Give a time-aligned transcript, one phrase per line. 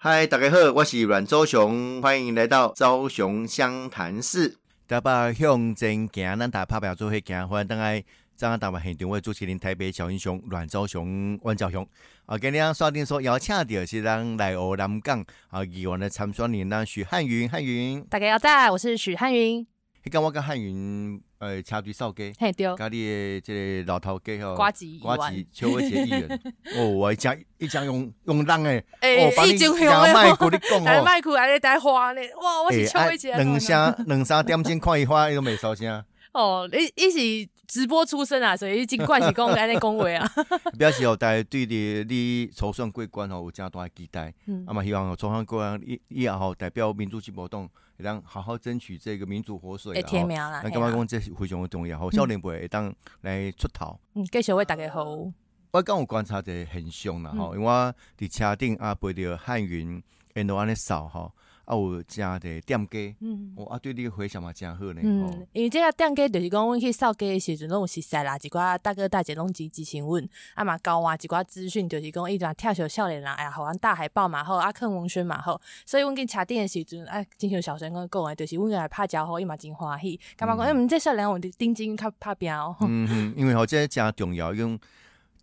[0.00, 4.56] 嗨，大家好，我是阮周雄，欢迎来到周雄湘潭市。
[4.86, 8.04] 台北向前行，咱大拍表做伙行，欢迎登来。
[8.36, 11.84] 张台北现场为主持人台北小英雄阮昭雄、阮兆雄。
[12.26, 18.00] 啊，今天刷定说邀请到是咱来欧南港啊，议员的参选人，咱许汉云，汉云。
[18.04, 19.66] 大家好，在，我是许汉云。
[20.14, 26.40] 我跟汉云，呃，车队扫街，嘿对，家里的这个老头家吼，瓜子瓜子，邱伟杰议员，
[26.76, 29.72] 哦，我一讲一讲用用人诶，哦，把你讲
[30.12, 36.04] 麦克你讲哦，麦克还咧带花咧，哇，我是邱伟杰，两三 两三点钟看伊花，伊都未收声。
[36.34, 37.10] 哦，伊伊
[37.44, 40.28] 是直播出身啊，所以真惯是讲安尼讲话啊。
[40.76, 47.68] 表示哦，大家对你你筹算过关吼有真大期待，嗯，啊嘛希望筹算过关以以后代表民主进步党。
[47.98, 50.00] 让好好争取这个民主活水
[50.50, 51.98] 啦，那干嘛讲这是非常的重要？
[51.98, 53.98] 好，少年辈会当来出头。
[54.14, 55.04] 嗯，继续为大家好。
[55.70, 60.02] 我刚有观察者很凶啦，吼，因为我伫车顶啊背着汉云，
[60.34, 61.32] 沿路安尼扫吼。
[61.66, 65.02] 啊，有真的店家，嗯，哦，啊，对你回想嘛，真好呢。
[65.04, 80.64] 嗯，因为即个店家就是讲，阮去扫街的时阵，拢有熟悉啦，一寡大哥大姐拢支持询问，啊嘛，交换一寡资讯，就是讲一段跳小少年人，哎呀，好像大海报嘛好，啊，看文轩嘛好，所以阮去车店的时阵，哎，真像小生跟讲的，就是阮来拍招呼，伊嘛真欢喜，感觉讲？
[80.64, 82.74] 哎，毋这少年我丁金较拍拼哦。
[82.80, 84.78] 嗯哼，因为吼，这真重要，用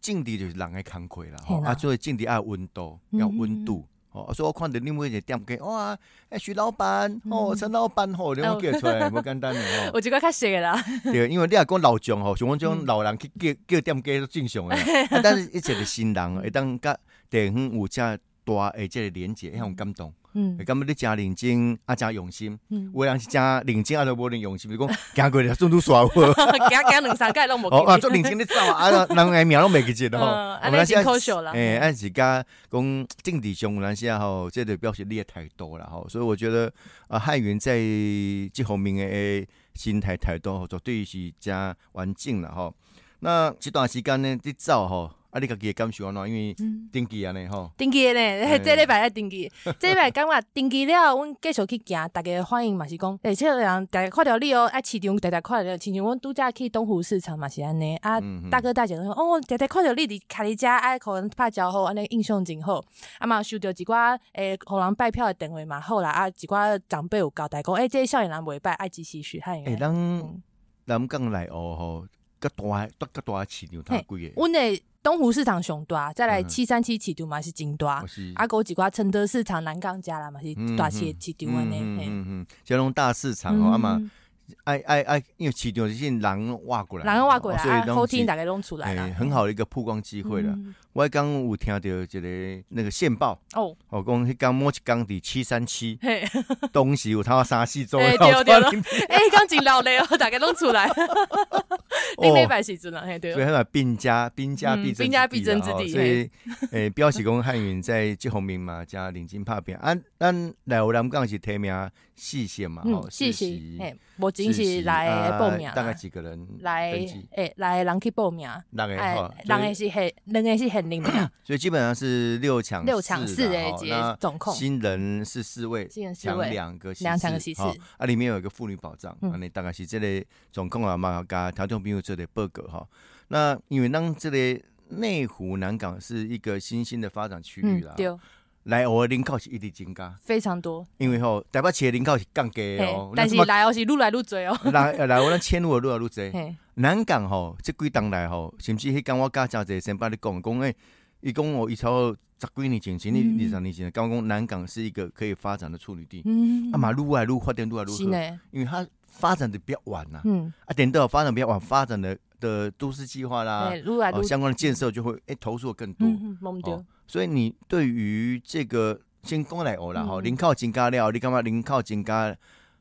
[0.06, 3.84] 境地就是人的工课啦，吼，啊，所以境地要温度，要温度。
[4.11, 5.98] 哦，所以我看到另外一个店家，哇，
[6.30, 9.92] 哎，徐老板，哦，陈老板，吼，你有叫出来， 无简单的吼。
[9.95, 10.81] 我这个较熟啦。
[11.03, 14.78] 对，因为你也讲老将吼，像阮种老人去叫叫店家都正常的，
[15.22, 16.95] 但是一切是新人，会当甲
[17.30, 20.14] 地方有遮大诶，即个连接，很感动。
[20.38, 22.60] 嗯，感觉你真认真，啊，真用心。
[22.70, 27.68] 嗯，有人是真认真，啊，都无恁用心，比如讲 行过来，速度耍我，行行两三届拢无。
[27.70, 30.26] 哦，啊，做认真的走啊，啊，人诶名拢未记记得吼。
[30.60, 31.54] 啊，那真可惜啦。
[31.54, 36.72] 诶，啊是甲讲政治上有那些吼，这个表示你也太多啦吼，所以我觉得
[37.08, 37.78] 啊，汉元在
[38.54, 42.76] 这方面诶心态态度，绝对是真完整啦吼。
[43.20, 45.10] 那这段时间呢，你走吼。
[45.36, 45.40] 啊！
[45.42, 46.30] 你家己感受安怎？
[46.30, 46.56] 因为
[46.94, 48.20] 登记安尼吼，登记呢，
[48.64, 58.18] 这礼拜来登记， 这礼拜感觉登记了，阮继续去行，逐个欢迎嘛是讲，而且人逐个看着你哦，啊市场大家看着，亲像阮拄则去东湖市场嘛是安尼，啊
[58.50, 62.82] 大哥大姐讲哦，大家看着你伫开你家，啊可能拍招呼，安尼印象真好，
[63.20, 69.94] 啊嘛收到一寡诶，互人拜票诶电话嘛好啦，啊一寡长辈有交代讲，诶，这少年人袂拜，爱支持许汉诶，咱
[70.88, 72.08] 咱讲来哦吼，
[72.40, 74.82] 较大大较大市场太贵诶，阮诶。
[75.05, 81.77] 东湖市场上大，再来七三七市场嘛是真大，啊，有一寡承德市场、南港家啦嘛是大些市场安尼。
[81.80, 84.02] 嗯嗯嗯，这种大市场哦，啊嘛。
[84.64, 90.55] 哎哎哎，因为市场是人挖过来，人挖过来，所以后天大概弄出来了，很好的一个曝光机会了。
[90.93, 95.99] 我刚有听到一个那个线报哦，我讲迄刚摸起刚底七三七，
[96.72, 98.70] 东西有他三四周，哎对对了，
[99.10, 100.87] 哎刚真老嘞哦，大概弄出来，
[102.21, 106.30] 另一百时阵了，嘿对，所以他兵家兵家必争，兵家必争之地，所以
[106.71, 116.93] 诶，标示讲汉云在这方面嘛，加领金拍片，啊，咱来湖南港是提名四线嘛，吼，四线，嘿，无真是来报名，大概几个人来？
[117.31, 118.95] 诶，来人去报名，两个，
[119.43, 120.86] 两个是很，两个是很。
[121.43, 123.73] 所以基本上是六强六强四诶，
[124.20, 124.54] 总控。
[124.54, 127.64] 新人是四位，强两个两强席次，
[127.98, 132.88] 啊，里面有一个妇女保障，啊，你大概是这类总控啊嘛，加条件朋友做的报告哈。
[133.30, 137.95] 那因为当这类内湖南港是一个新兴的发展区域啦，
[138.66, 140.86] 来我的人口是一直增加，非常多。
[140.98, 146.56] 因为吼台北市的人口是降低哦，但是来哦是愈来愈多哦， 来来我咱迁入的愈来愈多。
[146.75, 150.75] 南港吼，这几当来吼，甚至迄间我家诚侪先把你讲讲诶，
[151.25, 156.21] 伊讲我一超十几年前，前年二十年前，刚讲南港是一个可以发展的处女地，
[156.71, 160.21] 啊嘛愈来愈发展愈来愈好，因为它发展的比较晚呐，
[160.68, 163.71] 啊等到发展比较晚，发展的的都市计划啦，
[164.21, 166.06] 相关的建设就会诶投入更多，
[166.74, 172.38] 哦，所以你对于这个先讲来哦啦，吼，零靠增加了，你感觉零靠增加？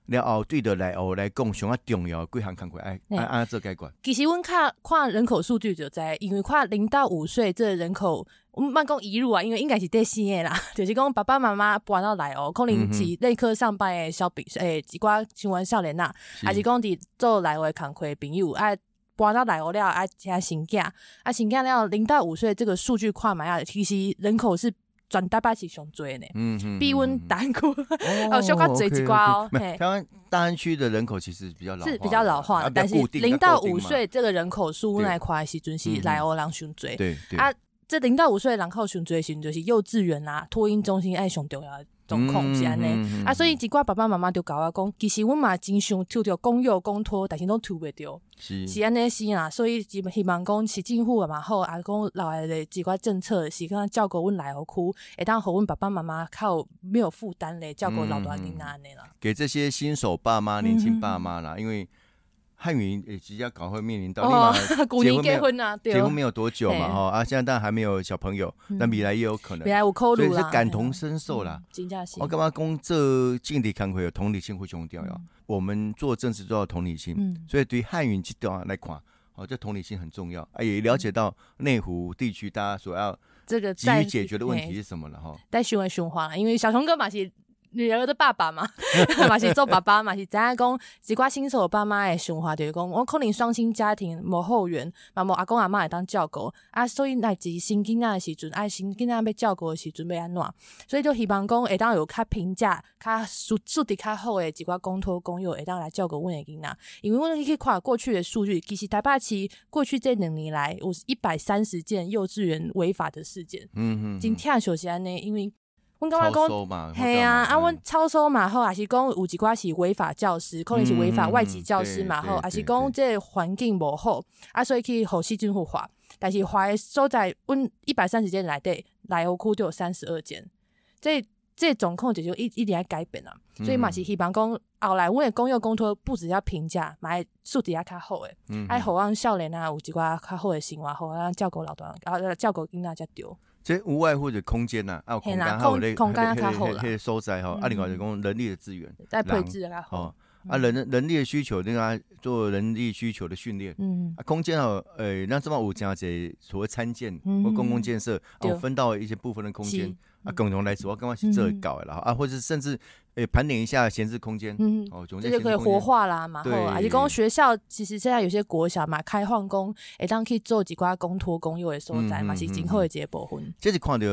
[0.06, 3.91] 了后对的来后来讲上啊重要几项工作，哎，按按做解决。
[4.03, 16.12] 其实阮看看人口数据就知，因为看零到五岁这人口，我们慢讲移入啊，因为应该是第四个啦， 就是讲爸爸妈妈搬到来哦，可能是内科上班的小朋诶，一寡新闻少年呐，
[16.43, 18.77] 还是讲伫做来回工课朋友啊，
[19.17, 20.87] 搬到来后了啊，加新囝
[21.23, 24.73] 啊，新囝了零到五岁这个数据看嘛啊，其实人口是。
[25.14, 27.61] 转大巴是上多呢，嗯嗯，比阮大安区
[28.32, 29.49] 哦， 小可最一寡哦。
[29.78, 36.90] 台湾大安区的人口其实比较老，是比较老化的，但是零到五岁这个人口数那块是准是来欧人上多。
[36.96, 37.38] 对对。
[37.38, 37.52] 啊，
[37.87, 41.71] 这零到五岁人口上最时就是幼稚园啊、托婴中心爱上重要。
[42.07, 59.11] 状况是安尼啊，所以一寡爸爸妈妈就教我讲，其实阮嘛真想抽着公幼公托，但是拢抽袂着，是安尼是啊，所以希望讲市政府嘛好，啊讲老来的几寡政策是讲照顾阮来河区，会当互阮爸爸妈妈靠没有负担咧照顾老大囡仔安尼啦。
[59.19, 61.89] 给这些新手爸妈、年轻爸妈啦，因为。
[62.64, 64.52] 汉语也即将赶快面临到，立马
[65.22, 71.61] 结婚啊，结婚没有多久嘛，哈啊，现在当然还没有小朋友，那未来也有可能，未来有考虑所以是感同身受啦。
[72.16, 75.14] 我干嘛讲这境地看会有同理心会重要呀？
[75.44, 78.99] 我们做政治都要同理心，所以对汉语这段来看，
[79.34, 83.14] 哦，这同理心很重要啊，也了解到内湖地区大家所要
[83.46, 85.37] 这个急于解决的问题是什么了哈。
[85.50, 87.31] 在循环循环，因为小熊哥嘛是。
[87.75, 88.67] 女儿的爸爸嘛，
[89.29, 100.43] 嘛是做爸爸嘛是知影讲，一寡新手爸妈的想法就是讲，我可能双亲家庭无后援，嘛无阿公阿妈会当照顾，啊，所以乃至新囡仔的时阵，爱新囡仔要照顾的时阵要安怎？
[100.88, 115.53] 所以就希望讲会当有较评价、较素素质较好的一寡公托公幼会当来照顾阮的囡仔，因为阮去看过去的数据，其实台北市过去这两年来有一百三十件幼稚园违法的事件，嗯嗯，真天首先呢，因为。
[116.00, 116.49] 阮感觉讲，
[116.94, 125.88] 系啊，啊，阮超收嘛好，也是讲有一寡是违法教师，可能是违法外籍教师嘛好，也是讲这环境无好，啊，所以去互市政府罚。
[126.19, 130.44] 但是罚诶所在，阮一百三十间内底，内湖区就有三十二间，
[131.00, 131.25] 这
[131.56, 133.35] 这总控制就一一定要改变啊。
[133.56, 138.37] 所以嘛是希望讲后来阮诶公幼公托不止要评价，嘛爱素质也较好诶，
[138.69, 143.25] 爱互阮少年啊有一寡较好诶生活，互让照顾老大，啊照顾囡仔才对。
[143.64, 146.34] 这无外乎就空间呐，啊，空间还有那那
[146.75, 150.14] 那些收窄哈，啊，另外就讲人力的资源，再配置较，好，
[150.46, 159.96] 啊，人人力的需求，那个做人力需求的训练，嗯，啊，空间哦，诶，那这么有加这所谓参建或公共建设，哦，分到一些部分的空间。
[160.25, 162.79] 啊，共同来说，我刚刚是这搞的啦，啊，或者甚至
[163.15, 173.55] 诶盘点一下闲置空间，嗯，哦，这就可以活化啦嘛，对，而且公学校其实现在有些国小嘛，开放工，诶，当可以做几挂公托公幼的所在嘛，是今后的结部分。
[173.61, 174.06] 这是看到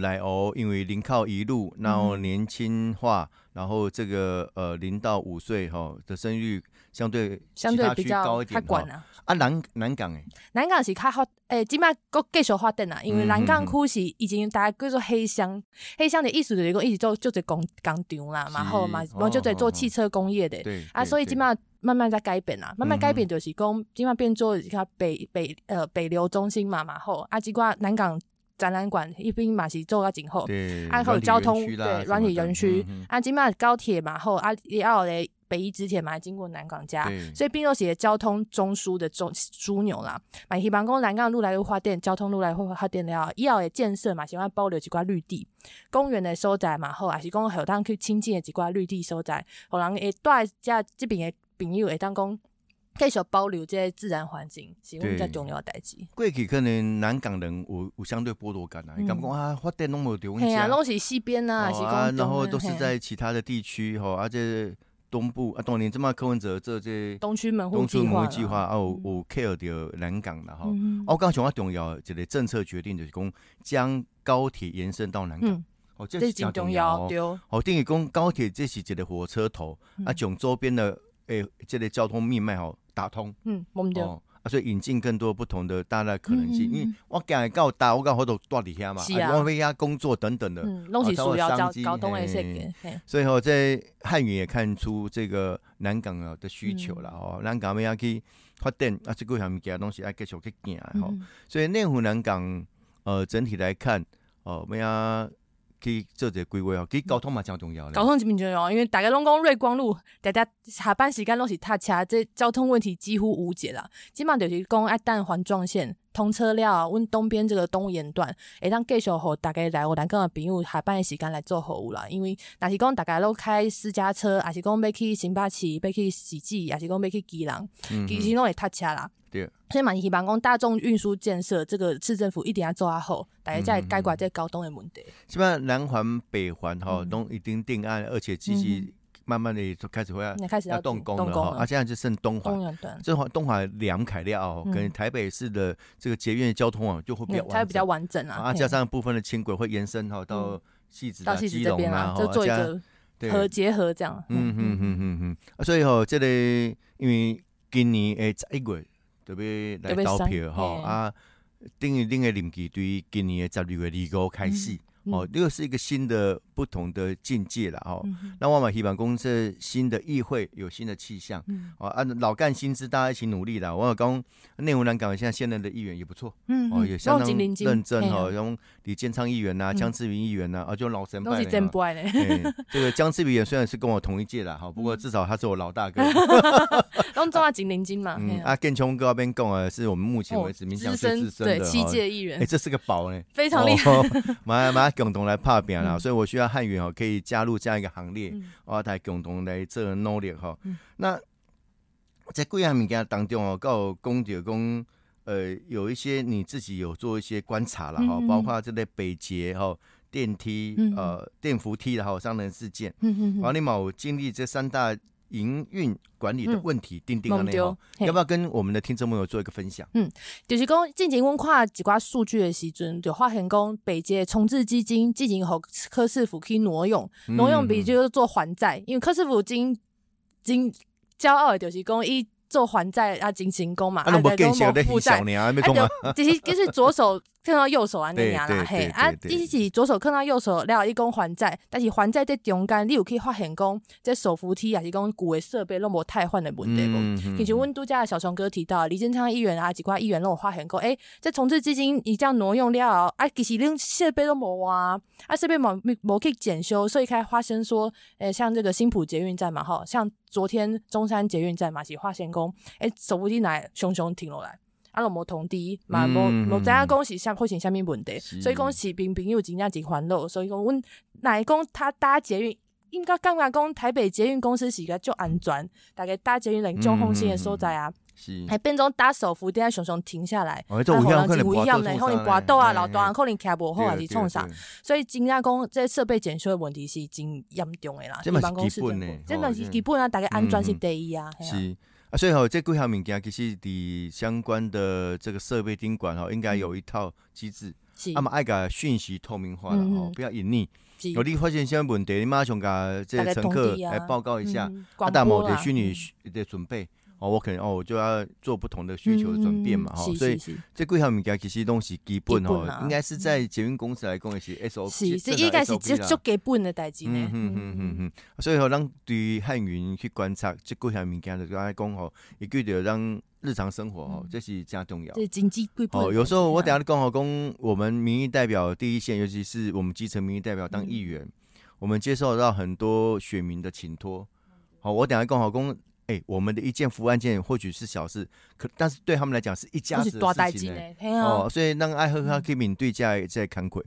[0.00, 6.62] 来哦，因为零靠一路，然后年轻化，然后这个呃零到五岁哈的生育
[6.94, 9.04] 相对相对比较高一点哈。
[9.24, 15.60] 啊，南南港诶，南港是较好诶，即摆搁继续发展啊，因为南港区是已经大家叫做黑箱，
[15.98, 20.58] 黑箱的意思就是讲一直做就做工工厂啦，然后嘛，然后就在做汽车工业的，
[20.92, 28.20] 啊，所以即摆慢慢在改变啦，慢慢改变就是讲即摆变做一个北北呃北流中心嘛，然后啊，即寡南港
[28.58, 30.46] 展览馆一边嘛是做啊今后，
[30.90, 35.26] 啊还有交通对软体园区，啊即摆高铁嘛后啊也要咧。
[35.54, 40.20] 北一之前嘛经过南港家，所以并做是交通中枢的中枢纽啦。
[40.48, 45.46] 买希望讲南港路来发电，交通路来发电了，以后的建设嘛，喜欢保留几块绿地、
[45.92, 52.36] 公园的所在嘛，后，还是讲有当去亲近的几块绿地所在，可能会带家这边的朋友会当讲
[52.98, 55.96] 继续保留这些自然环境，是比较重要的代志。
[56.16, 64.74] 过去可能南港人有有相对剥夺感啊，你感觉啊发电拢无地方家，啊，拢是西边啊，是讲然后都是在其他的地区吼，而且。
[65.14, 70.66] 东部啊，当年这么柯文哲这这东区门户计划啊，有有 care 到南港的哈。
[71.06, 73.32] 我刚想要重要一个政策决定就是讲
[73.62, 75.64] 将高铁延伸到南港，
[75.98, 77.38] 哦，这是较重要哦。
[77.48, 83.32] 哦，等于讲高铁这是一个火车头啊，将周边的诶这个交通命脉吼打通。
[83.44, 84.20] 嗯，我们就。
[84.44, 92.70] 啊，所以引进更多不同的大的可能性，因为我讲的够大，我讲好多大底下嘛，我为遐工作等等的，拢是需要交交通的设计。
[93.06, 98.22] 所以吼，在汉语也看出这个南港啊的需求了哦，南港要去
[98.56, 101.12] 发展啊，这个下面其他东西要继续去建吼，
[101.48, 102.64] 所以内湖南港
[103.04, 104.04] 呃整体来看
[104.42, 105.28] 哦，我们要。
[105.84, 113.86] 去做一个规划哦，其实交通嘛真重要交通真重要，因为大家拢讲瑞光路，大家下班时间拢是踏车，这交通问题几乎无解啦。
[114.14, 122.06] 基本上就是讲爱等环状线通车了，阮东边这个东延段，会当继续互大家来我南港的朋友下班的时间来做服务啦。
[122.08, 127.68] 因为若是讲大家拢开私家车，还是讲要去新北市，要去喜记，还是讲要去基隆，
[128.08, 129.10] 其实拢会踏车啦。
[129.70, 135.04] 所以嘛，希望讲大众运输建设，这个市政府一定要做好，大家在解决这交通的问题。
[135.26, 141.56] 基本上南环、北环哈都已经定案，而且积极慢慢的就开始会要开始要动工了哈。
[141.56, 148.36] 啊，现在就剩东环，这环东环两凯料跟台北市的这个捷运交通啊，就会比较它比较完整啊。
[148.36, 152.80] 啊，加上部分的轻轨会延伸哈到细致到基隆啊，就做一个
[153.32, 154.22] 和结合这样。
[154.28, 155.64] 嗯嗯嗯嗯嗯。
[155.64, 158.86] 所以吼，这里因为今年诶十一月。
[159.24, 161.12] 特别来投票吼啊！
[161.78, 164.78] 等于另个任期，对于今年的十二月二五开始。
[165.04, 168.00] 哦，这个是一个新的、不同的境界了哈。
[168.38, 171.42] 那我们希望公司新的议会有新的气象。
[171.78, 173.74] 哦，按老干新知，大家一起努力的。
[173.74, 174.24] 我讲
[174.56, 176.32] 内湖南港现在现任的议员也不错。
[176.46, 178.32] 嗯，哦，也相当认真哦。
[178.32, 181.50] 像李建昌议员呐，江志明议员呐，啊，就老神拜的。
[181.50, 181.94] 真拜
[182.70, 186.02] 这个江志明也虽然是跟我同一届的哈，不过至少他是我老大哥。
[187.16, 188.16] 拢做啊金灵金嘛。
[188.18, 192.40] 嗯，啊，建琼哥那边讲啊，是我们目前为止民调最资深的七届议员。
[192.40, 193.92] 哎，这是个宝呢，非常厉害。
[194.44, 194.90] 马马。
[194.94, 198.34] 共同来拍拼啦，所以我需要汉语哦，可以加入这样一个行列，
[198.64, 200.58] 我台共同来做努力哈。
[200.96, 201.18] 那
[202.32, 204.84] 在贵阳物件当中哦，告公爵公，
[205.24, 209.76] 呃，有一些你自己有做一些观察了哈，包括这类北捷哈
[210.10, 212.94] 电梯呃电扶梯的哈伤人事件，
[213.40, 214.96] 王立某经历这三大。
[215.34, 219.86] 营运管理的问题，定定了内容，要不要跟我们的听众朋友做一个分享？
[219.94, 220.10] 嗯，
[220.46, 225.60] 就是讲进行温跨几挂数据的时阵，就发现讲北捷重置基金进行和
[225.90, 229.76] 科士府可以挪用，挪用比就是做还债，因为科士府经
[230.42, 230.72] 经
[231.18, 232.26] 骄傲的就是讲一。
[232.46, 247.36] 做还债啊，进行工嘛，啊，在都某负债，啊，就其实就是左手看到右手啊，那样啦，嘿，啊，一是左手看到右手了，伊讲还债，但是还债在中间，你有可以发现讲，这手扶梯也，是讲旧的设备拢无太换的问题不？
[247.36, 260.10] 其实温度家的小熊哥提到，李建昌议员啊，几块议员拢有发现讲，诶，这重置基金你这样挪用了，啊，其实恁设备都无啊，啊，设备无无去检修，所以开始发生说，诶，像这个新浦捷运站嘛，哈，像。
[260.34, 264.58] 昨天中山捷运站嘛是发现讲，诶，手扶梯来熊熊停落来，
[264.94, 270.82] 啊，拢无通知，嘛无无知影讲是啥发生啥物问题，所以讲是平平有真正真烦恼，所以讲阮
[271.20, 272.56] 乃讲他搭捷运，
[272.90, 277.92] 应该感觉讲台北捷运公司是个足安全，大概搭捷运人中风险的所在啊。
[278.46, 284.48] 还变种搭手扶，等下熊熊停下来，啊，可能不一样嘞，可能刮到啊，老大可能卡不好还是创啥，
[284.84, 288.20] 所以真正讲这设备检修的问题是真严重的啦。
[288.22, 291.28] 这办公室呢，真的是基本啊，大概安全是第一啊。
[291.40, 291.76] 是
[292.14, 297.74] 啊，所以吼，这几项物件其实伫相关的这个设备监管吼，应该有一套机制，
[298.14, 300.68] 那么爱个讯息透明化了吼，不要隐匿。
[301.12, 305.92] 有你发现什么问题，你马上甲这乘客来报告一下，啊，大某的虚拟
[306.32, 306.88] 的准备。
[307.24, 310.36] 哦，我可能哦，我就要做不同的需求的转变嘛，哈，所以
[310.74, 317.30] 这几项物件其实东西基本哦，应该是在捷运公司来讲也是 SOP，是应该是足足基本的代志呢。
[317.32, 325.14] 嗯嗯嗯嗯所以吼，咱对汉云去观察这几项物件，就刚才讲吼，一句就让日常生活哦，这是加重要。
[325.14, 331.26] 对经济规哦，有时候我等下讲好讲，我们民意代表第一线，尤其是我们基层民意代表当议员，
[331.78, 334.28] 我们接受到很多选民的请托。
[334.80, 335.74] 好，我等下讲好讲。
[336.06, 340.80] 哎，我们的一件服务案件或许是小事，可但是对他们来讲是一家子的事情呢。
[341.22, 343.82] 哦，所以让爱喝喝可以面对在在看亏。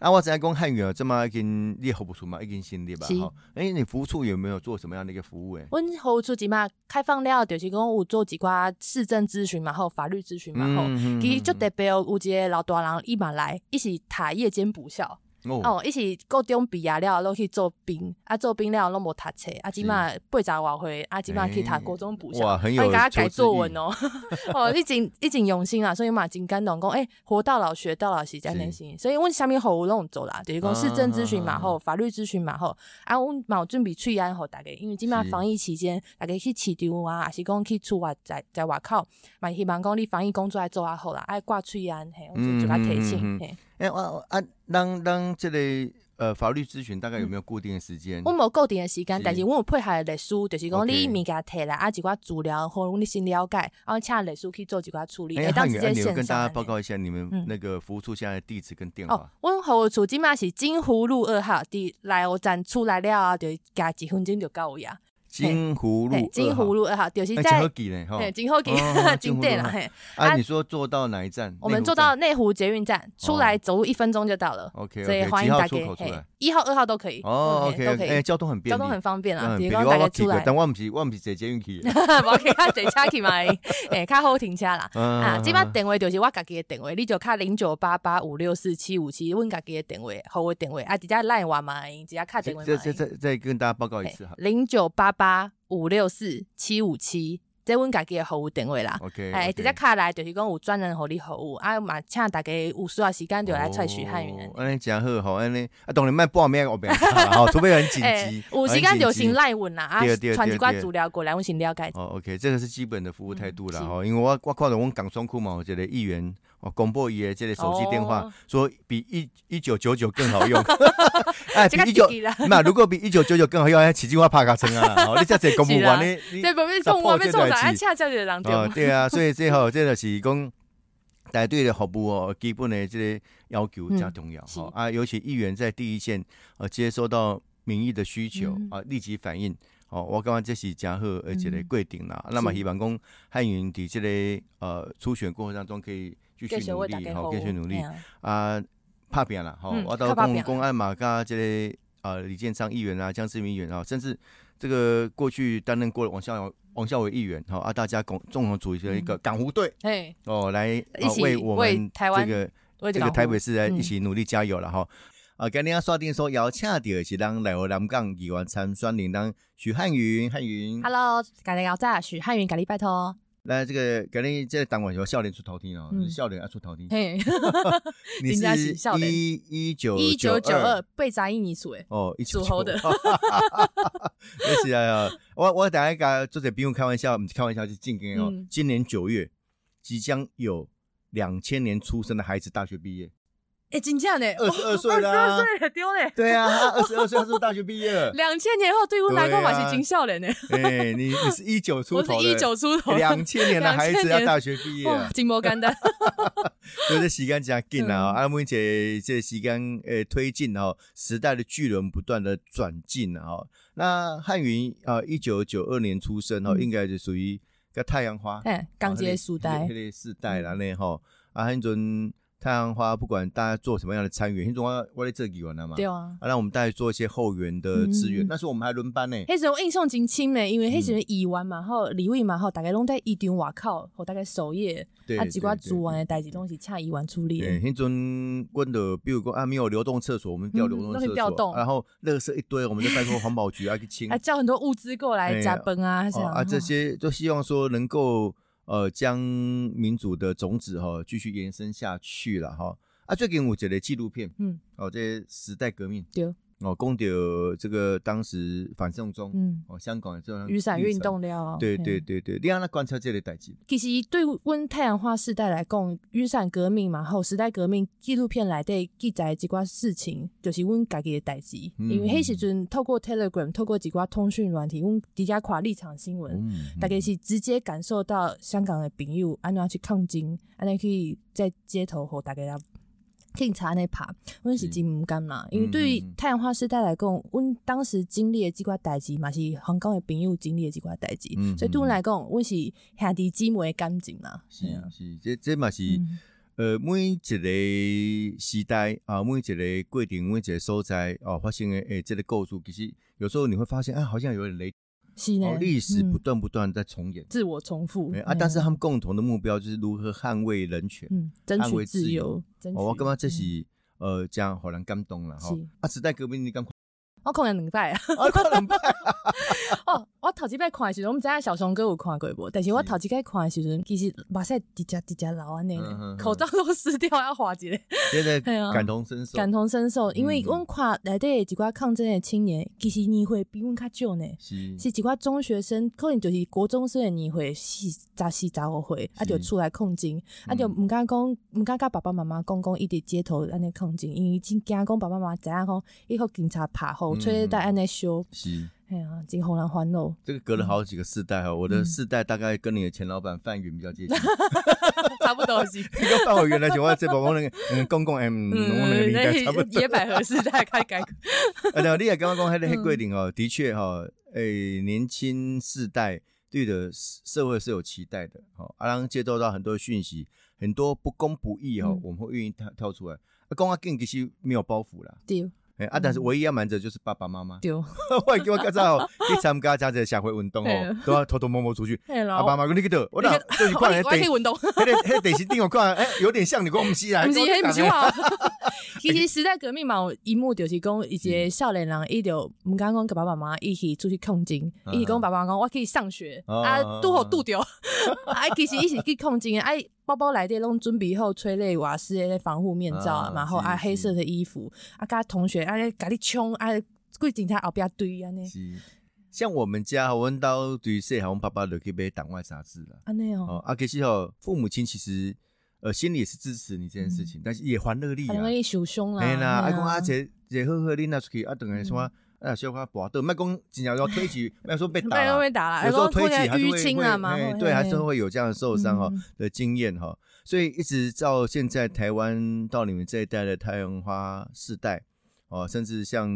[0.00, 3.06] 啊，我只讲汉语啊，这么已经列好不出嘛，已经新列吧。
[3.20, 5.58] 好，哎，你服务处有没有做什么样的一个服务？
[5.58, 10.88] 哎，我服务处起码开放了，就是讲有做几挂市政咨询嘛，后法律咨询嘛，后
[11.20, 15.20] 其实就代表有一个老大人伊嘛来，一起塔夜间补校。
[15.44, 23.90] 哦，伊是高中毕业了，落去做兵，啊做兵了拢无读册，啊即满八十外岁，啊即满去读高中补习，可以给他改作文哦。
[24.52, 28.98] 哦，伊真伊真用心啊，所以嘛真感动，讲诶，活到老学到老是真内心。
[28.98, 39.06] 所以阮下面好有拢做啦，就是讲市政咨询嘛吼，法律咨询嘛吼，啊阮嘛有准备催安吼大家，因为即满防疫期间，大家去市场啊，还是讲去厝外在在外口，
[39.40, 43.56] 嘛希望讲你防疫工作来做啊好啦，爱挂催安嘿，我就就甲提醒嘿。
[43.80, 44.38] 哎，我啊，
[44.70, 48.20] 当当这类呃法律咨询大概有没有固定的时间？
[48.26, 53.56] 我冇固定的时间，但是我有配合律师，就是讲你物件摕来啊，几寡资料或你先了解，
[53.86, 55.38] 然后请律师去做几寡处理。
[55.38, 59.14] 哎，汉语，你跟大家报告一下你们那个服务处现在的地址跟电话。
[59.14, 65.00] 哦，我服务处今嘛是金湖路二号，伫来我站出来了啊，就加几分钟就到呀。
[65.30, 68.72] 金湖路，金湖路二号，就是在金河记呢，哈，金河记，
[69.20, 69.88] 金店啦，嘿。
[70.16, 71.56] 啊，你说坐到哪一站？
[71.60, 74.68] 我们坐到内湖捷运站，出来走路一分钟就到了。
[74.74, 75.76] OK，所以欢迎大家，
[76.40, 77.20] 一号、二号都可以。
[77.22, 78.08] 哦，OK，都可以。
[78.08, 79.56] 哎，交通很便利，交通很方便啊。
[79.56, 81.80] 比如我出来，但我唔是，我唔是坐捷运去。
[81.86, 83.30] 我其他坐车去嘛，
[83.92, 84.90] 哎，较好停车啦。
[84.94, 92.64] 啊，即摆电话就是我家己的电话，你就卡零九八八五六四七五七，阮家己的电话，好我电话啊，直接赖我嘛，直接卡电话。
[92.64, 95.52] 再再再再跟大家报告一次哈，零九八八。
[95.70, 98.98] 五六四七五七，这阮家己的服务定位啦。
[99.00, 104.32] OK，哎，直接卡来就是讲有专人互你服务，啊嘛，请大家有需要时间就来采取汉语。
[104.56, 108.42] 安尼真好吼，安尼啊，当然卖半面我别卡吼，除非很紧急。
[108.50, 110.00] 有时间就先赖阮啦，啊，
[110.34, 111.88] 传一寡资料过来，我先了解。
[111.94, 120.62] 哦，OK，这个是基本的服务态度啦吼，因为我我看到阮港商库嘛，我觉得议员哦，公布伊的这个手机电话，说比一一九九九更好用。
[121.54, 122.08] 哎，比一九
[122.48, 124.94] 那如果比一九九九更好用，哎，起金话拍卡成啊！
[125.08, 127.72] 哦，你这这公布完你你这不是公布被送啥？
[127.72, 130.52] 恰恰就是人哦，对啊，所以最后这个是讲。
[131.32, 136.20] 大家对的服务哦，基本的这个要求加重要哈啊，尤其议员在第一线
[136.56, 139.54] 呃接收到民意的需求啊，立即反应
[139.90, 142.20] 哦，我感觉这是加好而且的规定啦。
[142.32, 142.98] 那么希望讲
[143.28, 146.16] 汉云伫这个呃初选过程当中可以
[146.48, 147.80] 继续努力，好继续努力
[148.20, 148.62] 啊，
[149.10, 149.70] 怕变了哈。
[149.86, 154.18] 我到公公安嘛，加这个呃李建昌议员啊，江志明议员啊，甚至
[154.58, 156.52] 这个过去担任过王孝勇。
[156.74, 160.82] 王孝伟议员，哈啊，大家共共同组成一个港湖队，哎，哦，来
[161.18, 162.48] 为我们这个
[162.92, 164.88] 这个台北市来一起努力加油了哈。
[165.36, 173.16] 啊，今天刷定说邀请到是咱来和南港议员参选人当许汉云，汉云，Hello，今日要在许汉云，给你拜托。
[173.44, 176.88] 来，这个格林这个当晚有笑脸出头天哦，笑脸要出头天。
[176.90, 177.18] 嘿，
[178.22, 182.78] 你是一一九一九九二被砸一泥属诶，哦，属猴的。
[184.62, 188.30] 是啊，我我等下跟作者不用开玩笑，开玩笑，是进跟哦。
[188.50, 189.30] 今年九月
[189.80, 190.68] 即将有
[191.08, 193.10] 两千年出生的孩子大学毕业。
[193.70, 194.26] 哎，真假呢？
[194.36, 196.12] 二十二岁了，二十二岁丢嘞。
[196.16, 198.10] 对啊，二十二岁，他是大学毕业了。
[198.18, 200.26] 两千年后，对我来讲嘛是金笑脸呢。
[200.50, 205.72] 哎，你你是一九出头，我是一九出头，两千年的孩子要大学毕业，金毛干的。
[206.88, 213.46] 所以这时间加紧啊，阿妹姐这时间诶推进哦，时代的巨轮不断的转进啊。
[213.74, 217.40] 那汉云啊，一九九二年出生哦，应该就属于
[217.72, 221.00] 个太阳花，哎，刚接时代，那个时代啦呢吼，
[221.32, 222.12] 啊，很准。
[222.40, 225.76] 太阳花不管大家做什么样的参与，很重要，我来这里玩了嘛。
[225.76, 228.26] 对啊，啊，让我们大家做一些后援的资源。
[228.26, 229.16] 那时候我们还轮班呢。
[229.28, 234.86] 那时候印象真清呢，因为那时候议员嘛，后李伟嘛，后大概拢在议场外口，或大概首页，
[235.18, 237.40] 啊，几挂做完的代志东西，请议员处理。
[237.40, 248.34] 对，那阵问的，比如说啊，没有流动厕所，我们调流动厕所，然后垃圾一堆，我们就拜托环保局啊去清， 啊叫很多物资过来加崩啊，啊，这些都希望说能够
[248.70, 252.78] 呃将民主的种子哈继续延伸下去了哈。
[253.06, 257.06] 啊，最近我觉得纪录片，嗯，哦，这时代革命，对，哦，讲到
[257.58, 263.54] 这个当时反送中，嗯，哦，香港的这种雨伞运动了，对对对对，你安那观察这类代志？
[263.66, 282.58] 其实对阮太阳花时代来讲，雨伞革命嘛，后时代革命纪录片来对记载几挂事情，就是阮家己的代志，因为迄时阵透过 Telegram，透过几挂通讯软体，阮底下看立场新闻，嗯大概是直接感受到香港的朋友安怎去抗争，安尼可以在街头和大家。
[283.34, 292.54] 警察那爬，阮是真毋甘嘛，因为对于太阳花时代来讲，阮当时经历的几寡代志嘛，是香港的朋友经历的几寡代志，所以对阮来讲，阮是
[292.98, 294.42] 兄弟姊妹的感情嘛。
[294.48, 296.00] 是啊，是，这这嘛是，
[296.56, 304.74] 呃，每一个时代啊，每一个过程，每一个所在哦，发生的诶，这个故事，其实有时候你会发现，啊，好像有点雷。
[305.42, 308.34] 哦，历史不断不断在重演，自我重复啊！
[308.34, 311.08] 但是他们共同的目标就是如何捍卫人权，
[311.44, 312.42] 争取自由。
[312.74, 313.64] 我感觉这是
[313.98, 315.56] 呃，这样好难感动了哈！
[315.80, 316.66] 啊，时代革命你刚。
[317.22, 318.00] 我可能两摆啊！
[318.18, 318.76] 我看两摆。
[319.86, 322.50] 哦，我头一摆看的时候，我们知影小熊哥有看过无？
[322.50, 325.78] 但是我头一摆看的时候，其实目屎直接直接流安尼，
[326.18, 327.78] 口罩都撕掉要化一个。
[328.10, 328.40] 现在
[328.72, 334.24] 感同身受，感同身受，因为阮看内底一寡抗争的青年，其实年会比阮较少呢。
[334.38, 337.98] 是，是几寡中学生，可能就是国中生的年会，四十
[338.30, 347.09] 四十五岁，啊就出来抗争，啊就毋敢讲，毋敢甲爸爸妈妈讲讲，伊伫街头安尼抗争，因为真惊讲爸爸妈妈知影讲，伊互警察拍好。
[347.16, 350.14] 吹在安尼修，是，哎呀，真好难欢乐。
[350.24, 354.16] 这个隔了好几个世代哈，我的世代大概跟你的前老板范云比较接近
[355.24, 355.78] 差不多是。
[355.80, 359.80] 一个范委员来讲，我这帮我那个嗯公公 M，我那个年代差不多。
[359.80, 361.14] 野百合世代开改革。
[361.74, 366.20] 啊，你也刚刚讲迄个规定哦，的确哈，诶，年轻世代
[366.50, 370.26] 对的社会是有期待的，哦，阿郎接收到很多讯息，
[370.58, 373.14] 很多不公不义哈，我们会愿意跳跳出来。
[373.14, 375.16] 啊，公阿更其实没有包袱啦。
[375.26, 375.50] 对。
[375.80, 375.98] 哎啊！
[376.00, 377.58] 但是唯一要瞒着就是爸爸妈妈。
[377.60, 377.84] 对， 我
[378.44, 381.96] 给我介绍， 去参加这个社会运动哦，都要偷偷摸摸出去。
[382.28, 388.12] 爸爸妈妈，你记得，我那就是看那电运动，那个那电视电我看，哎，有点像你讲唔 是啊，唔是黑唔是话。
[389.00, 394.56] 其实时代革命嘛，一幕就是讲一些少年人，伊就毋敢讲跟爸爸妈妈一起出去抗争，
[394.92, 397.58] 一起跟爸爸妈妈讲我可以上学啊，拄好拄着，
[398.26, 399.84] 啊，其实一起去抗争，哎。
[400.06, 406.66] 包包内底拢准备好催泪瓦斯的防护面罩，然后啊黑色的衣服，啊甲同学啊甲你冲啊，
[407.20, 408.44] 规警察后壁堆安尼。
[408.44, 408.76] 是，
[409.30, 412.98] 像我们家，我们到对细汉，我爸爸就去买党外杂志了。
[413.04, 413.62] 安尼哦。
[413.64, 415.36] 啊，其实哦，父母亲其实
[415.80, 418.34] 呃，心里也是支持你这件事情，但是也还乐力啊。
[418.34, 419.24] 还乐利受伤啊。
[419.24, 430.18] 哎啦，啊讲啊，这这好好，你拿出去啊，等于说啊，小花拔豆，麦讲经常要推起， 麦说被打，被打了，有时候推起还是会，对，还是会有这样的受伤哈的经验哈。
[430.44, 435.02] 所以一直到现在，台湾到你们这一代的太阳花世代。
[435.48, 436.30] 哦，甚至像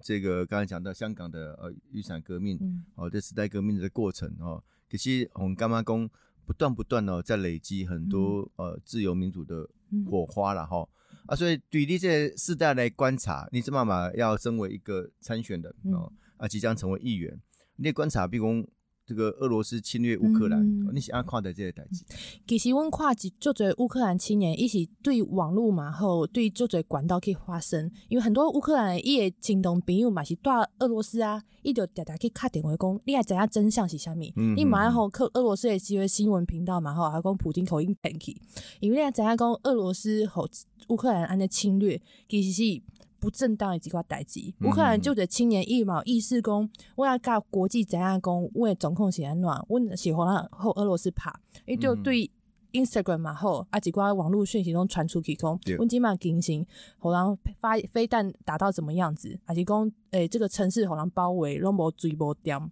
[0.00, 2.56] 这个刚才讲到香港的呃雨伞革命，
[2.94, 6.08] 哦，这时代革命的过程哦，可是我们干妈公
[6.50, 9.64] 不断不断的在累积很多呃自由民主的
[10.10, 10.84] 火花了哈。
[11.26, 17.40] 啊，所以对于这世代来观察，你这妈妈要身为一个参选的哦啊，即将成为议员，
[17.76, 18.68] 你观察，比如。
[19.10, 22.04] 这个俄罗斯侵略乌克兰，你是安看待这些代志？
[22.46, 27.90] 其实阮看一足侪乌克兰青年，伊是对网络嘛，后对足侪管道去发声。
[28.08, 34.20] 因为很多乌克兰伊的亲同朋友嘛是住俄罗斯啊，伊就常常去敲电话讲，你还知影真相是啥物？
[34.54, 38.40] 你马上后去俄罗斯的几个新闻频道嘛，后还讲普京口音偏去，
[38.78, 40.48] 因为你爱知影讲俄罗斯和
[40.86, 42.80] 乌克兰安尼侵略，其实是。
[43.20, 51.30] 不正当的几块代志，乌克兰就着青年一毛意识讲，我要甲国际怎样讲，为总控是安怎，我喜欢后俄罗斯拍，
[51.66, 52.30] 伊就对
[52.72, 56.66] Instagram 嘛后啊几块网络讯息中传出去讲，阮即满进行，
[56.98, 62.70] 互人发飞弹打到怎么样子，还是讲诶这个城市互人包围，拢无追无掉，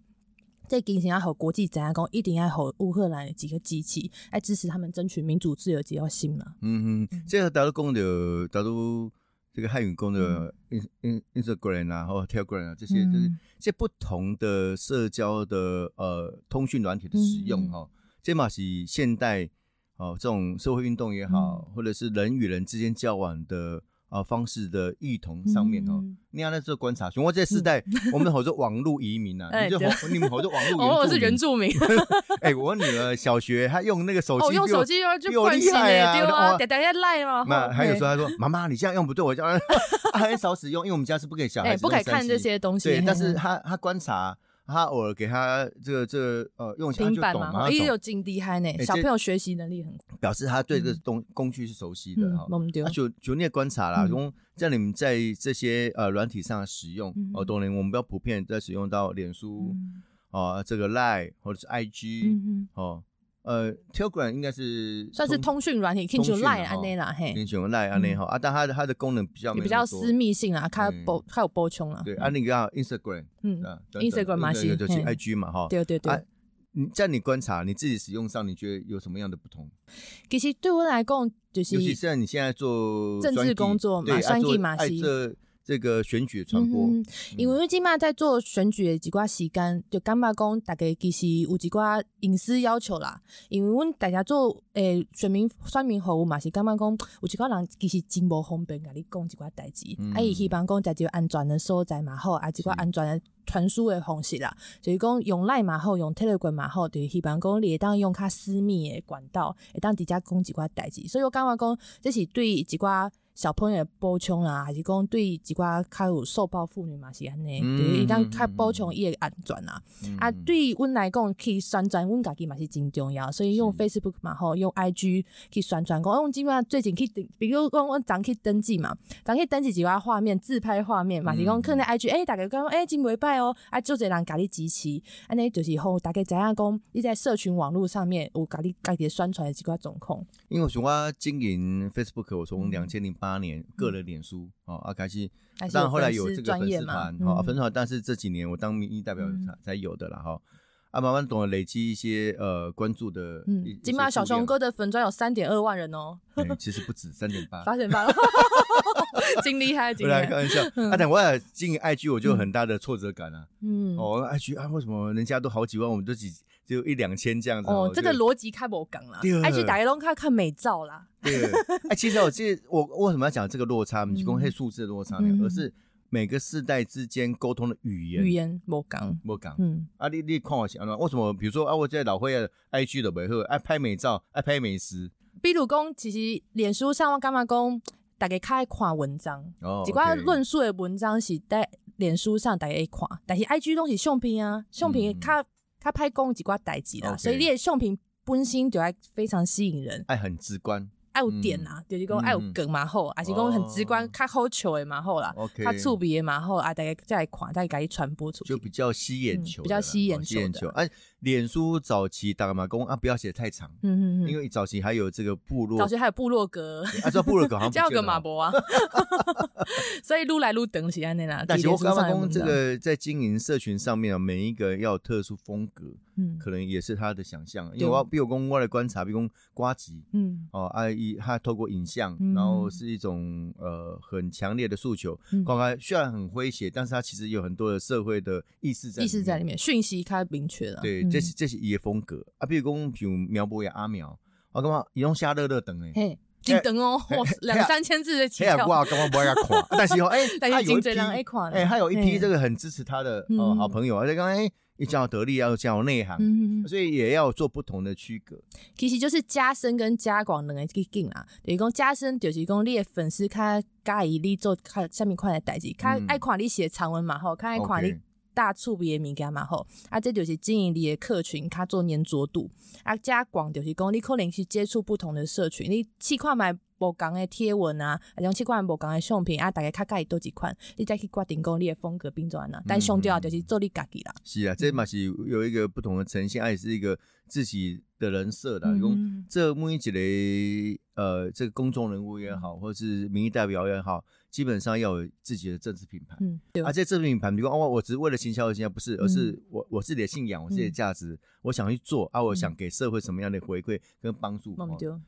[0.66, 6.54] 这进行要和国际怎样讲，一定要和乌克兰几个机器来支持他们争取民主自由，只要心啦。
[6.62, 9.10] 嗯嗯，这个大家讲着，大都。
[9.58, 17.90] 这个汉语宫的 in in Instagram 啊，或 Telegram 啊，这些就是这不同的社交的呃通讯软体的使用哈，
[18.22, 19.50] 这嘛是现代
[19.96, 23.82] 哦这种社会运动也好，或者是人与人之间交往的。
[24.08, 29.78] 啊，方式的异同上面哦，你要在这观察，我这世代，我们好多网络移民啊， 你就
[30.10, 31.70] 你们好多网络， 我是原住民。
[32.40, 37.44] 哎，我女儿小学她用那个手机，用手机就就厉害啊，等等下赖吗？
[37.48, 39.44] 那还有时候她说，妈妈你这样用不对，我叫
[40.12, 42.88] 她很少使用，因为我们家是不给小孩不可以看这些东西。
[42.88, 44.36] 对，但是她她观察。
[44.68, 48.70] 他偶尔给他这个这个呃用起来就懂嘛，也有劲厉害呢。
[48.84, 52.46] 小朋友学习能力很，表示他对这个东工具是熟悉的哈。
[52.92, 59.74] 就就你也观察啦，用在你们在这些呃软体上使用哦，当然我们比较普遍在使用到脸书
[60.30, 63.02] 啊，这个 Line 或者是 IG 哦。
[63.48, 72.02] 呃，Telegram 应该是算是通讯软体，听成 Line 安内啦，嘿，听成 Line 安内哈啊，但它的它的功能比较比较私密性啊，它包它有包充啊。
[72.04, 75.66] 对，啊，那个 Instagram，嗯，Instagram 嘛是就是 IG 嘛哈。
[75.70, 76.22] 对对对。
[76.72, 79.66] 你在你观察你自己使用上，你觉得有什么样的不同？
[80.28, 85.34] 其实对我来讲，就是尤其是你现在做政治工作嘛，算计嘛是。
[85.68, 86.88] 这个选举传播，
[87.36, 93.20] 因为今嘛在做选举的几挂时间，就感觉讲大家其实有几挂隐私要求啦。
[93.50, 104.50] 因为阮大家做诶选民选民服务嘛，是感觉讲有一挂人其实真无方便甲你讲一挂代志，啊伊希望讲在一个安全的所在嘛好，啊几挂安全的传输的方式啦，
[104.80, 111.06] 就是讲用 Line 嘛好，用 Telegram 嘛好，就是希望讲你会当用较私密的管道，会当直接讲几挂代志。
[111.06, 113.12] 所以我感觉讲这是对几挂。
[113.38, 119.80] 小朋友补充啦，还是讲对一寡较有受暴妇女嘛是安尼，对，当较补充伊个安全啊。
[120.18, 127.06] 啊，对阮来讲去宣传阮家己嘛是真重要，所以用 Facebook 嘛吼，用 IG 去宣传讲，我基本上最近去，
[127.38, 128.92] 比如讲阮昨去登记嘛，
[129.24, 140.26] 昨去登记一寡画面，自拍画面嘛是讲可能 IG，哎，大家讲哎真袂歹哦，啊，就这人家己支持，安尼就是吼大家知影讲你在社群网络上面有家己家己宣传的几寡状况。
[140.48, 143.27] 因为像我经营 Facebook，我从两千零八。
[143.28, 145.28] 八年个人脸书哦，啊开心，
[145.70, 150.40] 但后来有这个粉丝团哦，粉丝团，但是这几年我当民意代表才才有的了哈，
[150.90, 156.18] 啊慢慢懂得累积一些呃关注的，嗯，起码小熊哥的粉砖有三点二万人哦，
[156.58, 158.06] 其实不止三点八， 八点八，
[159.42, 166.32] 真厉害，真厉害开玩笑，啊等我要经营 IG 我就有很大的挫折感啊，嗯，哦 IG 啊为什么人家都好几万，我们都几。
[166.68, 169.18] 就一两千这样子哦，这个逻辑开不讲啦。
[169.22, 171.02] IG 打开龙看看美照啦。
[171.22, 171.50] 对，
[171.88, 174.04] 哎，其实我记得我为什么要讲这个落差？
[174.04, 175.16] 提供黑数字的落差？
[175.42, 175.72] 而是
[176.10, 179.54] 每个世代之间沟通的语言语言莫讲莫讲。
[179.58, 181.32] 嗯，啊，你你看我想为什么？
[181.32, 185.10] 比如说啊，我在老会的 IG 的维护，爱拍美照，爱拍美食。
[185.40, 187.80] 比如讲，其实脸书上我干嘛讲？
[188.18, 189.42] 大家开看文章，
[189.86, 195.44] 几块论述的文章是在脸书上大家看，但是 IG 东西相片啊，相片较。
[195.80, 210.68] 较拍公几挂代志啦，所以你的相片本身就爱非常吸引人，爱很直观，爱有点啊，就是讲爱有梗嘛好，还是讲很直观，较好笑的嘛好啦，较触鼻的嘛好啊，大家再看，再给伊传播出去，就比较吸眼球，比较吸眼球，吸眼球。
[210.70, 218.52] 哎，脸书早期打马工啊，不要写太长，嗯嗯因为早期还有这个部落，早期还有部落格，啊，叫部落格好像 叫个马博啊，
[220.02, 221.44] 所以撸来撸等起来那啦。
[221.46, 241.07] 但是我刚刚讲这个在经营社群上面啊，每一个要有特殊风格，嗯，可能也是他的想象，因为我比如讲我来观察，比如讲瓜吉，嗯，哦，啊一他透过影像，然后是一种呃很强烈的诉求，刚刚虽然很诙谐，但是他其实有很多的社会的意识在，意识在里面，讯息他明确了，对。
[241.10, 244.18] 这是这是伊的风格啊，比如讲像苗博也阿苗，
[244.52, 247.00] 我感觉伊用瞎乐乐等诶，嘿，真等哦，
[247.42, 250.98] 两三千字的起跳，我感觉不爱看， 但是哦，哎， 他有一批，
[251.52, 256.18] 哎，他有一批这个很支持他的哦好朋友，而且刚才一讲得力，要讲内涵，
[256.66, 258.40] 所以也要做不同的区隔。
[258.76, 267.94] 其实就是加深跟加广两个去劲啊，等于讲加深就是讲你的粉丝较介意你做看下面款的代志，较爱看你写长文嘛，吼，较爱看你。
[268.38, 272.48] 大触别物件嘛吼，啊，这就是经营你的客群，它做粘着度，
[272.84, 284.14] 啊，加广就是讲你可能去接触不同的社群，你去看买无共的贴文啊，啊，种去看无共的相片啊，大概较介意多几款，你再去决定讲你的风格变怎啊，但上吊就是做你家己啦。
[284.22, 286.96] 是啊，这嘛是有一个不同的呈现，也是一个
[287.26, 289.90] 自己的人设的，用这每一个
[290.94, 294.04] 呃，这个公众人物也好，或者是民意代表也好。
[294.30, 296.62] 基本上要有自己的政治品牌，嗯，对。
[296.62, 304.56] 而且政治品牌，比如哦，我只是为了行销而行销，不是，而是我我自己的信仰，我自己的价值，我想去做啊，我想给社会什么样的回馈跟帮助，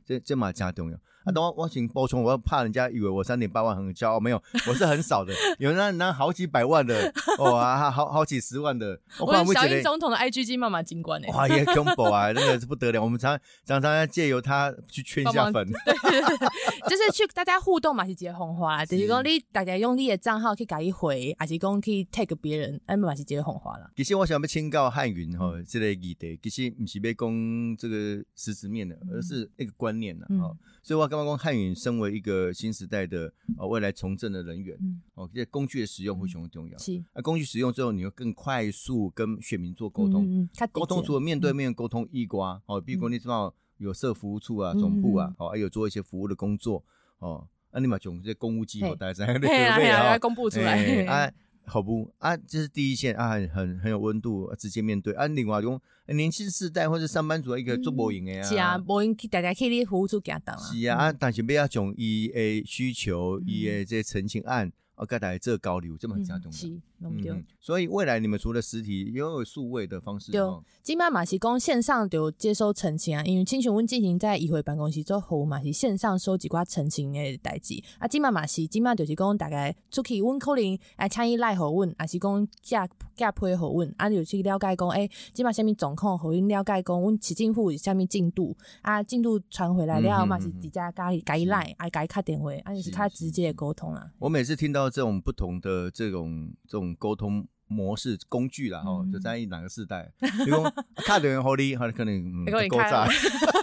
[0.04, 0.98] 这这嘛加重要。
[1.24, 8.98] 啊，等我我请补充，我怕人家以为我三点八万很骄傲，没有， 我是很少的，有那那好几百万的，哇， 好好几十万的。
[9.18, 11.28] 我们小英总统的 I G G 妈妈金冠呢？
[11.32, 13.02] 哇，也恐怖啊， 那个是不得了。
[13.02, 16.48] 我们常常常要借由他去圈一下粉，对对对，
[16.88, 23.90] 就是去大家互动嘛，是接红花，就是讲你大家用你的账号去改一回，还是讲可以 take 别人，哎，嘛是接红花了。
[23.94, 30.56] 其实我想要请教汉云哈，这个议题，其实不是要讲这个实质面的，而是一个观念呢，哈。
[30.82, 34.78] 所以我刚刚讲汉语身为一个新时代的呃未来从政的人员，
[35.14, 36.78] 哦，这工具的使用会非常重要。
[36.78, 40.48] 是，啊，工具使用之后，你会更快速跟选民做沟通。
[40.70, 46.84] 沟通除了面对面沟通，一瓜哦，比如说你知道有设服务处啊、总部啊，哦，还有做一些服务的工作
[47.18, 51.04] 哦，啊，你嘛从这些公务机构待在那个对啊，公布出来。
[51.06, 51.32] 啊。
[51.64, 55.26] 好不啊，这是第一线啊，很很很有温度，直接面对啊。
[55.26, 60.62] 另外用年轻世代或者上班族一个做播音的啊，是啊，播音大家可以服务处给他当啊。
[60.62, 64.72] 是啊，但是不要从伊诶需求，伊诶这陈情案。
[64.96, 66.52] 啊，甲大家做交流这么加重
[67.00, 70.30] 的，嗯，所以未来你们除了实体，也有数位的方式。
[70.30, 70.40] 对，
[70.82, 77.82] 今麦马是讲线上就接收澄清啊，因为清泉温进行在议会办公室做后嘛是线上收集寡澄清的代志。
[77.98, 94.06] 啊，今麦马是今麦就是讲大概出去温可能来参与赖好问，还是讲加加配好问，啊，就去了解讲，诶，今麦下面总控好因了解讲，阮市政府下面进度啊，进度传回来了嘛是直接加加赖，啊，加卡电话，啊，就是他直接的沟通啊。
[94.18, 94.90] 我每次听到。
[94.90, 100.10] 这种不同的这种这种沟通模式工具啦，哈，就在于哪个时代？
[100.44, 100.62] 比如
[101.06, 103.06] 卡电话好你，可能够炸；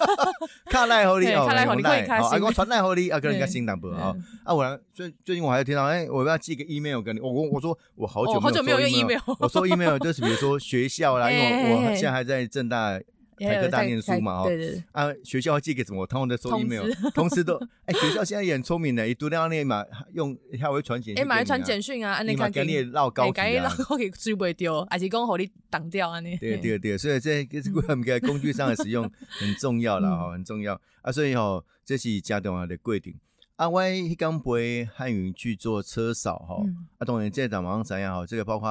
[0.72, 4.16] 卡赖好你，卡赖好你可以开啊，我传赖好你，啊，可能更心淡薄啊。
[4.46, 13.00] 啊，我最最近我还听到，哎，我要寄个 email 给你，我我我说我好久好久没有用 email，我说 email 就是比如说学校啦， 因为我现在还在正大。
[13.46, 16.06] 台科大念书嘛，对对对，啊，学校寄给什么？
[16.08, 26.20] 通常都收 email， 同时都，哎，学校现在也很聪明的，一读到那嘛，用他会传简讯，哎，马上传简讯啊，你嘛给你绕高级啊，绕高级追不掉， 还是讲好你挡掉啊？
[26.20, 33.14] 你对对对，所以这这 是我们个工具上的使用很重要了哈，很重要啊，所以吼，这是家长的规定。
[33.56, 36.64] 啊，我迄刚陪汉语去做车扫哈，
[36.98, 38.70] 啊，当然这场马上怎样哈，这个包括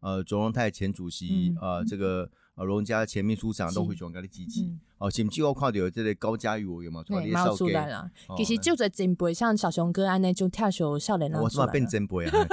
[0.00, 2.30] 呃，卓荣泰前主席啊，这个。
[2.56, 4.66] 啊，龙家前秘书长都会转给你支持。
[4.98, 8.10] 哦，甚至我看到这个高嘉瑜有嘛，出来了。
[8.34, 11.38] 其实就在前辈，像小熊哥安尼就跳小少年啦。
[11.38, 12.46] 我是嘛变前辈啊？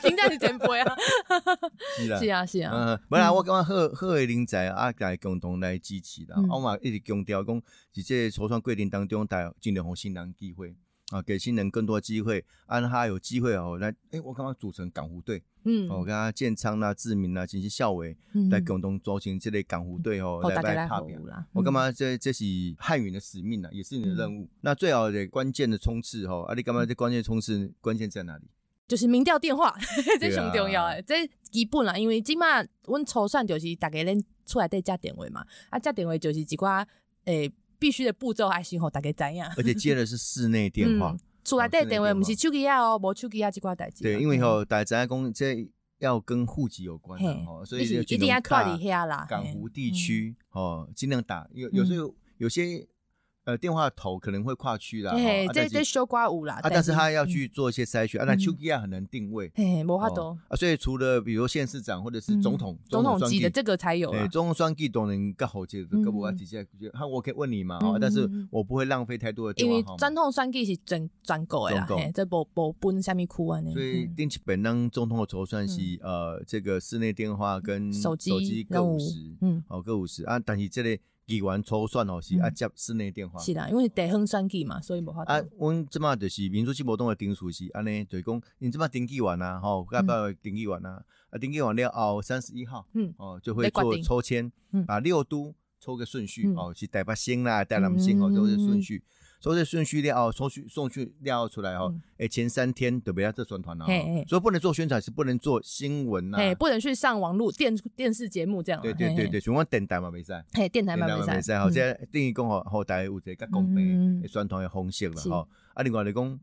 [0.00, 0.96] 真正 是前辈啊。
[2.00, 2.72] 是啊，是啊，是啊。
[2.74, 6.42] 嗯，本来我感觉贺贺伟林在啊，家共同来支持啦。
[6.50, 7.60] 我嘛一直强调讲，
[7.92, 10.74] 在这筹算规定当中，带尽量互新人机会
[11.14, 13.94] 啊，给新人更多机会，让他有机会哦来。
[14.10, 15.40] 哎，我刚刚组成港湖队。
[15.66, 18.16] 嗯，我跟他建昌啦、志明啦，进行校委
[18.50, 21.18] 来共同组成这类港湖队哦，来来打表。
[21.52, 21.90] 我干嘛？
[21.92, 22.44] 这这是
[22.78, 24.48] 汉语的使命啊，也是你的任务。
[24.62, 26.84] 那最好的关键的冲刺哦，啊，你干嘛？
[26.84, 28.44] 这关键冲刺关键在哪里？
[28.86, 29.74] 就是民调电话，
[30.20, 36.84] 这上重要诶，这基本啦，因为今嘛，阮初选就是大家恁出来得接电话嘛，啊，接电话就是一寡
[37.24, 37.50] 诶
[37.84, 39.44] 必须的步骤，还是吼大家知影。
[39.58, 41.14] 而且接的是室内电话。
[41.44, 44.02] 出来带电话，不是手机啊哦，无手机啊，这挂代志。
[44.02, 45.68] 对，因为吼，大家讲这
[45.98, 49.26] 要跟户籍有关的哦，所以一定要靠底下啦。
[49.28, 52.88] 港湖地区哦，尽量打，有有时候有些。
[53.44, 55.14] 呃，电话头可能会跨区啦，
[55.52, 80.98] 这这修刮五啦，啊，但是他要去做一些筛选啊，那丘吉亚很难定位，嘿，没法多啊，所以除了比如县市长或者是总统，总统级的这个才有，哎，总统双 G 都能搞好接，更不要直接，哈，我可以问你嘛，哦，但是我不会浪费太多的电话因为总统双 G 是专专购的啦，这不不分下面库啊，所以定期本当总统的筹算是呃，这个室内电话跟手机各五十，嗯，哦，各五十啊，但是这类。
[81.26, 85.22] 议员抽算哦是啊接室内电话，是啦，因为地方选举嘛，所以无法。
[85.24, 91.02] 啊，阮即马就是民主进步党的定数是安尼，就是讲，因即马登记完啊，吼，要不要登记完啊？
[91.30, 94.50] 啊，登记完了后三十一号，嗯，哦，就会做抽签，
[94.86, 99.02] 啊，六都抽个顺序，哦，是台北新啦，台南新哦，都是顺序。
[99.40, 103.84] 所以顺序料送去送去料出来哦，哎，前三天对不对这宣传了，
[104.26, 108.80] 所以不能做宣传，是不能做新闻呐，不能去上网络电电视节目这样。
[108.80, 115.46] 对对对对，像我电台嘛没使，嘿，电台嘛没使，好，即等于讲吼后台有一个公平宣传的方式了哈。
[115.74, 116.40] 啊，另外来讲，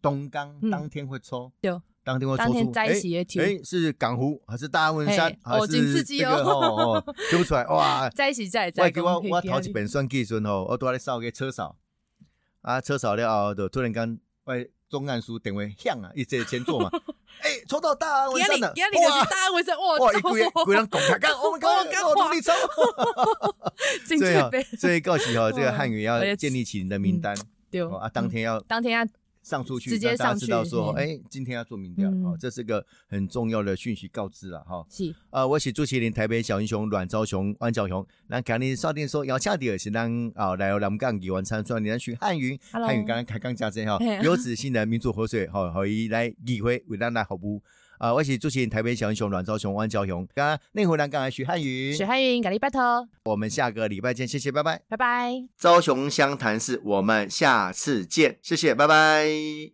[0.00, 1.70] 东港当天会抽，对，
[2.02, 8.90] 当天会抽出，哎哎，是港湖还是大文山还是这个哦，抽不出来哇， 在一起在在。
[8.96, 11.76] 我我我头一本算计算哦，我都在扫个车扫。
[12.62, 16.90] 啊，车少了后，就突然间，外，中案书电话响啊，一直前座嘛，
[17.40, 22.52] 哎，抽到大安文山了，哇，大安文山，哇，哇，一个月，个人拱他干， 我们刚刚我努力抽，
[24.06, 27.36] 所以所以告急哈，这个汉语要建立起你的名单，
[27.70, 29.06] 对，啊，当天要，当天要。
[29.42, 34.84] 上出去，直接上知道说，哎，今天要做民调，哦，这是个很重要的讯息告知了，哈。
[34.88, 47.60] 是，呃，我是朱麒麟，台北小英雄阮昭雄、万昭雄，那今日少电说要恰的是咱啊，来南港议员参选，你来选汉云，汉云刚刚开讲加这哈，有子新的民主河水，好，可以来议会为咱来服务。
[48.02, 55.32] 啊，我是主持人台北小英雄阮昭雄、汪昭雄，刚刚内湖南港许汉云，许汉云，咖喱拜托，我们下个礼拜见，谢谢，拜拜，拜拜。
[55.56, 59.70] 昭雄湘潭市，我们下次见，谢谢，拜拜。